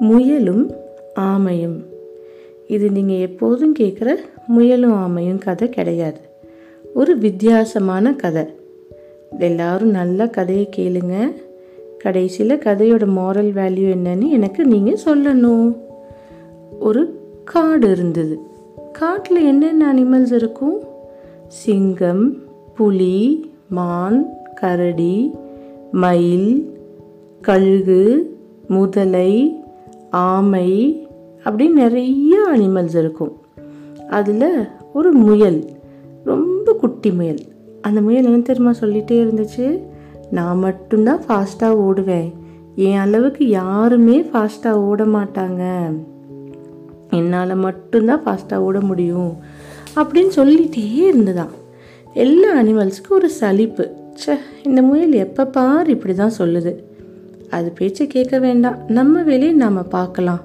[0.00, 0.70] முயலும்
[1.20, 1.84] ஆமையும்.
[2.66, 4.14] இது நீங்கள் எப்போதும் கேட்குற
[4.46, 6.18] முயலும் ஆமையும் கதை கிடையாது.
[6.94, 8.44] ஒரு வித்தியாசமான கதை.
[9.38, 11.34] எல்லாரும் நல்ல கதையை கேளுங்க.
[11.98, 15.76] கடைசியில் கதையோட மாரல் வேல்யூ என்னன்னு எனக்கு நீங்கள் சொல்லணும்.
[16.80, 18.38] ஒரு காடு இருந்தது.
[18.92, 20.78] காட்டில் என்னென்ன அனிமல்ஸ் இருக்கும்?
[21.48, 22.34] சிங்கம்
[22.74, 25.34] புலி மான் கரடி
[25.92, 26.78] மயில்
[27.40, 28.30] கழுகு
[28.68, 29.59] முதலை
[30.10, 31.02] ஆமை
[31.38, 33.36] அப்படி நிறைய அனிமல்ஸ் இருக்கும்.
[34.10, 35.70] அதில் ஒரு முயல்
[36.24, 37.38] ரொம்ப குட்டி முயல்.
[37.80, 39.82] அந்த முயல் என்ன தெரியுமா சொல்லிகிட்டே இருந்துச்சு?
[40.30, 42.32] நான் மட்டும்தான் ஃபாஸ்ட்டாக ஓடுவேன்.
[42.74, 45.92] என் அளவுக்கு யாருமே ஃபாஸ்ட்டாக ஓட மாட்டாங்க.
[47.10, 49.36] என்னால் மட்டும்தான் ஃபாஸ்ட்டாக ஓட முடியும்
[49.96, 51.54] அப்படின்னு சொல்லிகிட்டே இருந்ததாம்
[52.14, 53.94] எல்லா அனிமல்ஸ்க்கும் ஒரு சலிப்பு.
[54.12, 56.76] ச்சே இந்த முயல் எப்போ பார் இப்படி தான் சொல்லுது.
[57.50, 58.78] அது பேச்சு கேட்க வேண்டாம்.
[58.86, 60.40] நம்ம வேலையை நாம் பார்க்கலாம்.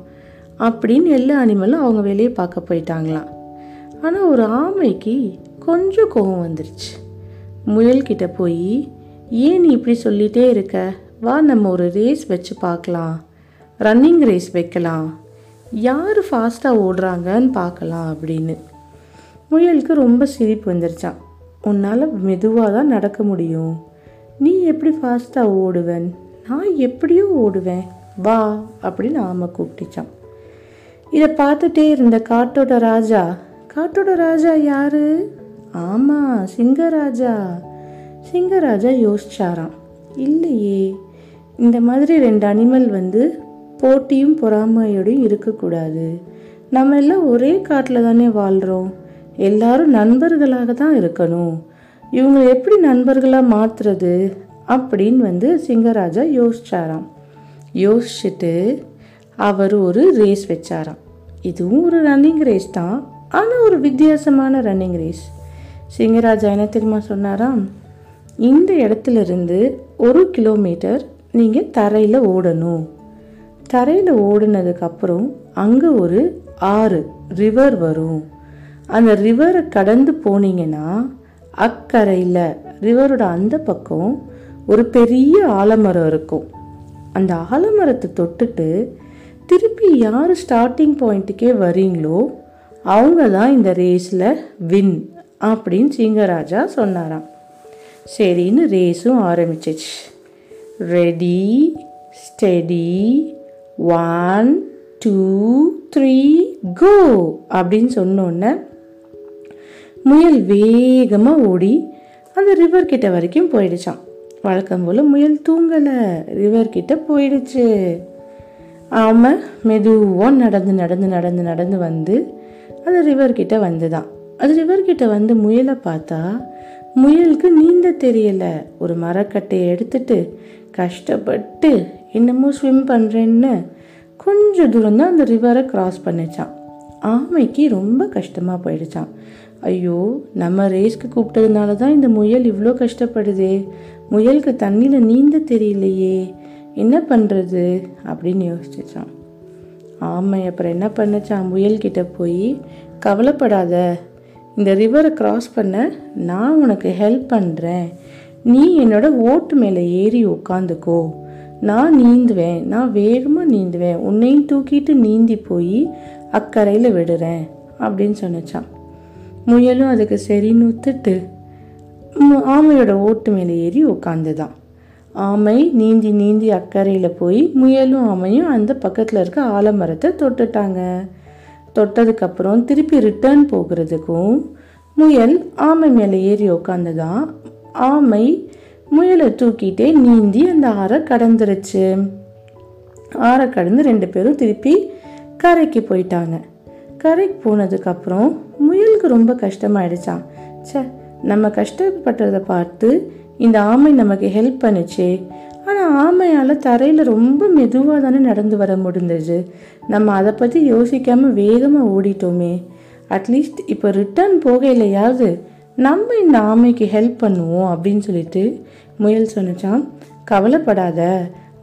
[0.60, 3.30] அப்படின்னு எல்லா அனிமலும் அவங்க வேலையை பார்க்க போயிட்டாங்களாம்.
[4.02, 6.92] ஆனால் ஒரு ஆமைக்கு கொஞ்சம் கோபம் வந்துருச்சு.
[7.68, 8.92] முயல்கிட்ட போய்
[9.30, 10.94] ஏன் நீ இப்படி சொல்லிகிட்டே இருக்க?
[11.22, 13.24] வா நம்ம ஒரு ரேஸ் வச்சு பார்க்கலாம்.
[13.80, 15.20] ரன்னிங் ரேஸ் வைக்கலாம்.
[15.72, 18.56] யார் ஃபாஸ்ட்டாக ஓடுறாங்கன்னு பார்க்கலாம் அப்படின்னு.
[19.52, 21.20] முயலுக்கு ரொம்ப சிரிப்பு வந்துருச்சான்
[21.62, 23.74] உன்னால் மெதுவாக தான் நடக்க முடியும்.
[24.40, 26.08] நீ எப்படி ஃபாஸ்ட்டாக ஓடுவன்?
[26.48, 27.86] நான் எப்படியோ ஓடுவேன்
[28.22, 30.12] வா அப்படின்னு ஆமை கூப்பிட்டுச்சான்
[31.12, 33.38] இதை பார்த்துட்டே இருந்த காட்டோட ராஜா
[33.76, 35.32] காட்டோட ராஜா யாரு?
[35.72, 37.34] ஆமாம் சிங்கராஜா.
[38.28, 39.74] சிங்கராஜா யோசிச்சாராம்
[40.16, 40.96] இல்லையே
[41.58, 43.40] இந்த மாதிரி ரெண்டு அனிமல் வந்து
[43.78, 46.22] போட்டியும் பொறாமையோடையும் இருக்கக்கூடாது.
[46.70, 48.94] நம்ம எல்லாம் ஒரே காட்டில் தானே வாழ்கிறோம்
[49.36, 51.56] எல்லாரும் நண்பர்களாக தான் இருக்கணும்.
[52.12, 54.36] இவங்க எப்படி நண்பர்களாக மாற்றுறது
[54.74, 57.08] அப்படின்னு வந்து சிங்கராஜா யோசிச்சாராம்.
[57.86, 58.54] யோசிச்சுட்டு
[59.38, 61.00] அவர் ஒரு ரேஸ் வச்சாராம்.
[61.50, 62.98] இதுவும் ஒரு ரன்னிங் ரேஸ் தான்
[63.40, 65.24] ஆனால் ஒரு வித்தியாசமான ரன்னிங் ரேஸ்
[65.98, 67.64] சிங்கராஜா என்ன தெரியுமா சொன்னாராம்?
[68.50, 69.60] இந்த இடத்துல இருந்து
[70.08, 71.04] ஒரு கிலோமீட்டர்
[71.40, 72.84] நீங்கள் தரையில் ஓடணும்.
[73.74, 75.28] தரையில் ஓடினதுக்கப்புறம்
[75.64, 76.22] அங்கே ஒரு
[76.60, 77.00] ஆறு
[77.42, 78.22] ரிவர் வரும்.
[78.98, 80.88] அந்த ரிவரை கடந்து போனீங்கன்னா
[81.66, 82.46] அக்கரையில்
[82.86, 84.12] ரிவரோட அந்த பக்கம்
[84.68, 86.46] ஒரு பெரிய ஆலமரம் இருக்கும்.
[87.14, 88.68] அந்த ஆலமரத்தை தொட்டுட்டு
[89.46, 92.20] திருப்பி யார் ஸ்டார்டிங் பாயிண்ட்டுக்கே வரீங்களோ
[92.84, 94.28] அவங்க தான் இந்த ரேஸில்
[94.72, 94.96] வின்
[95.44, 97.26] அப்படின்னு சிங்கராஜா சொன்னாராம்.
[98.18, 99.94] சரின்னு ரேஸும் ஆரம்பிச்சிச்சு.
[100.96, 101.76] Ready
[102.22, 102.88] steady
[103.78, 104.50] one
[105.00, 105.16] two
[105.96, 106.18] three
[106.74, 106.98] go
[107.50, 108.52] அப்படின்னு சொன்னோன்னே
[110.04, 111.74] முயல் வேகமாக ஓடி
[112.38, 114.02] அந்த ரிவர் கிட்ட வரைக்கும் போயிடுச்சான்
[114.48, 115.96] வழக்கம் போல் முயல் தூங்கலை
[116.42, 117.66] ரிவர்கிட்ட போயிடுச்சு.
[119.04, 122.16] ஆமாம் மெதுவாக நடந்து நடந்து நடந்து நடந்து வந்து
[122.86, 124.10] அது ரிவர் வந்து வந்துதான்.
[124.38, 126.20] அது ரிவர்கிட்ட வந்து முயலை பார்த்தா
[127.02, 128.54] முயலுக்கு நீந்த தெரியலை.
[128.84, 130.18] ஒரு மரக்கட்டையை எடுத்துட்டு
[130.72, 131.72] கஷ்டப்பட்டு
[132.12, 133.54] என்னமோ ஸ்விம் பண்ணுறேன்னு
[134.26, 136.54] கொஞ்சம் தூரம் தான் அந்த ரிவரை க்ராஸ் பண்ணிச்சான்.
[137.14, 139.10] ஆமைக்கு ரொம்ப கஷ்டமாக போயிடுச்சான்
[139.66, 140.00] ஐயோ
[140.34, 143.54] நம்ம ரேஸ்க்கு கூப்பிட்டதுனால தான் இந்த முயல் இவ்வளோ கஷ்டப்படுதே.
[144.12, 146.18] முயலுக்கு தண்ணியில் நீந்த தெரியலையே.
[146.74, 147.64] என்ன பண்ணுறது
[148.06, 149.12] அப்படின்னு யோசிச்சான்.
[150.00, 151.48] ஆமை அப்புறம் என்ன பண்ணுச்சான்?
[151.54, 152.48] முயல்கிட்ட போய்
[153.00, 153.74] கவலைப்படாத.
[154.58, 155.76] இந்த ரிவரை க்ராஸ் பண்ண
[156.30, 157.88] நான் உனக்கு ஹெல்ப் பண்ணுறேன்
[158.44, 161.00] நீ என்னோட ஓட்டு மேலே ஏறி உட்காந்துக்கோ
[161.62, 162.60] நான் நீந்துவேன்.
[162.74, 164.02] நான் வேகமாக நீந்துவேன்.
[164.10, 165.80] உன்னையும் தூக்கிட்டு நீந்தி போய்
[166.32, 167.44] அக்கறையில் விடுறேன்.
[167.80, 168.70] அப்படின்னு சொன்னச்சான்.
[169.46, 171.16] முயலும் அதுக்கு சரின்னு ஒத்துட்டு
[172.56, 174.54] ஆமையோட ஓட்டு மேலே ஏறி உட்காந்துதான்
[175.14, 180.80] ஆமை நீந்தி நீந்தி அக்கறையில் போய் முயலும் ஆமையும் அந்த பக்கத்தில் இருக்க ஆலமரத்தை தொட்டுட்டாங்க.
[181.76, 184.36] தொட்டதுக்கப்புறம் திருப்பி ரிட்டர்ன் போகிறதுக்கும்
[184.96, 187.24] முயல் ஆமை மேலே ஏறி உட்காந்துதான்
[187.72, 188.52] ஆமை
[188.90, 191.86] முயலை தூக்கிட்டே நீந்தி அந்த ஆறை கடந்துருச்சு.
[193.30, 194.74] ஆறை கடந்து ரெண்டு பேரும் திருப்பி
[195.38, 196.36] கரைக்கு போயிட்டாங்க.
[196.98, 200.22] கரைக்கு போனதுக்கப்புறம் முயல் அவனுக்கு ரொம்ப கஷ்டமாயிடுச்சான்
[200.68, 200.80] ச்சே
[201.30, 202.90] நம்ம கஷ்டப்பட்டதை பார்த்து
[203.46, 205.10] இந்த ஆமை நமக்கு ஹெல்ப் பண்ணுச்சே.
[205.68, 209.38] ஆனால் ஆமையால் தரையில் ரொம்ப மெதுவாக தானே நடந்து வர முடிந்தது
[209.94, 212.54] நம்ம அதை பற்றி யோசிக்காமல் வேகமாக ஓடிட்டோமே.
[213.16, 215.30] அட்லீஸ்ட் இப்போ ரிட்டர்ன் போகையிலையாவது
[215.88, 218.44] நம்ம இந்த ஆமைக்கு ஹெல்ப் பண்ணுவோம் அப்படின்னு சொல்லிட்டு
[219.04, 219.84] முயல் சொன்னச்சான்
[220.32, 221.02] கவலைப்படாத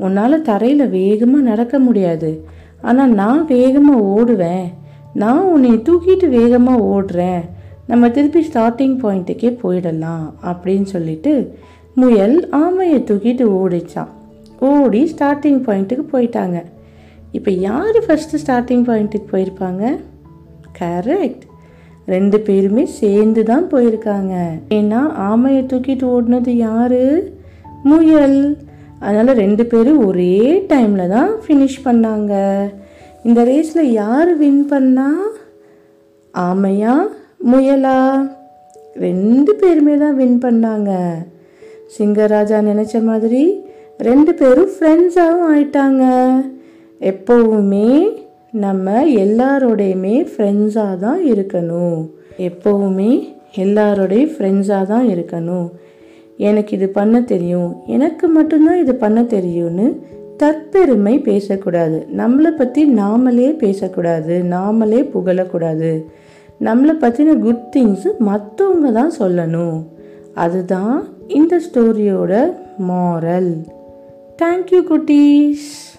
[0.05, 2.31] உன்னால் தரையில் வேகமாக நடக்க முடியாது.
[2.89, 4.67] ஆனால் நான் வேகமாக ஓடுவேன்.
[5.12, 7.41] நான் உன்னை தூக்கிட்டு வேகமாக ஓடுறேன்.
[7.87, 11.59] நம்ம திருப்பி ஸ்டார்டிங் பாயிண்ட்டுக்கே போயிடலாம் அப்படின்னு சொல்லிட்டு
[11.94, 14.09] முயல் ஆமையை தூக்கிட்டு ஓடிச்சான்.
[14.59, 16.62] ஓடி ஸ்டார்டிங் பாயிண்ட்டுக்கு போயிட்டாங்க.
[17.32, 19.99] இப்போ யார் ஃபஸ்ட்டு ஸ்டார்டிங் பாயிண்ட்டுக்கு போயிருப்பாங்க?
[20.79, 21.44] கரெக்ட்
[22.06, 24.35] ரெண்டு பேருமே சேர்ந்து தான் போயிருக்காங்க.
[24.69, 27.32] ஏன்னா ஆமையை தூக்கிட்டு ஓடினது யாரு?
[27.82, 28.58] முயல்.
[28.99, 32.35] அதனால் ரெண்டு பேரும் ஒரே டைமில் தான் ஃபினிஷ் பண்ணாங்க.
[33.25, 35.17] இந்த ரேஸில் யார் வின் பண்ணா?
[36.39, 36.95] ஆமையா?
[37.53, 38.31] முயலா?
[38.95, 41.11] ரெண்டு பேருமே தான் வின் பண்ணாங்க.
[41.99, 43.65] சிங்கராஜா நினச்ச மாதிரி
[43.99, 46.05] ரெண்டு பேரும் ஃப்ரெண்ட்ஸாகவும் ஆயிட்டாங்க.
[47.01, 48.09] எப்போவுமே
[48.51, 52.11] நம்ம எல்லாரோடையுமே ஃப்ரெண்ட்ஸாக தான் இருக்கணும்.
[52.39, 55.69] எப்போவுமே எல்லாரோடைய ஃப்ரெண்ட்ஸாக தான் இருக்கணும்.
[56.37, 57.77] எனக்கு இது பண்ண தெரியும்.
[57.87, 62.06] எனக்கு மட்டும்தான் இது பண்ண தெரியும்னு தற்பெருமை பேசக்கூடாது.
[62.17, 64.44] நம்மளை பற்றி நாமளே பேசக்கூடாது.
[64.50, 66.05] நாமளே புகழக்கூடாது.
[66.61, 69.87] நம்மளை பற்றின குட் திங்ஸு மற்றவங்க தான் சொல்லணும்.
[70.34, 72.52] அதுதான் இந்த ஸ்டோரியோட
[72.88, 73.55] மாரல்
[74.43, 75.92] தேங்க்யூ குட்டீஸ்.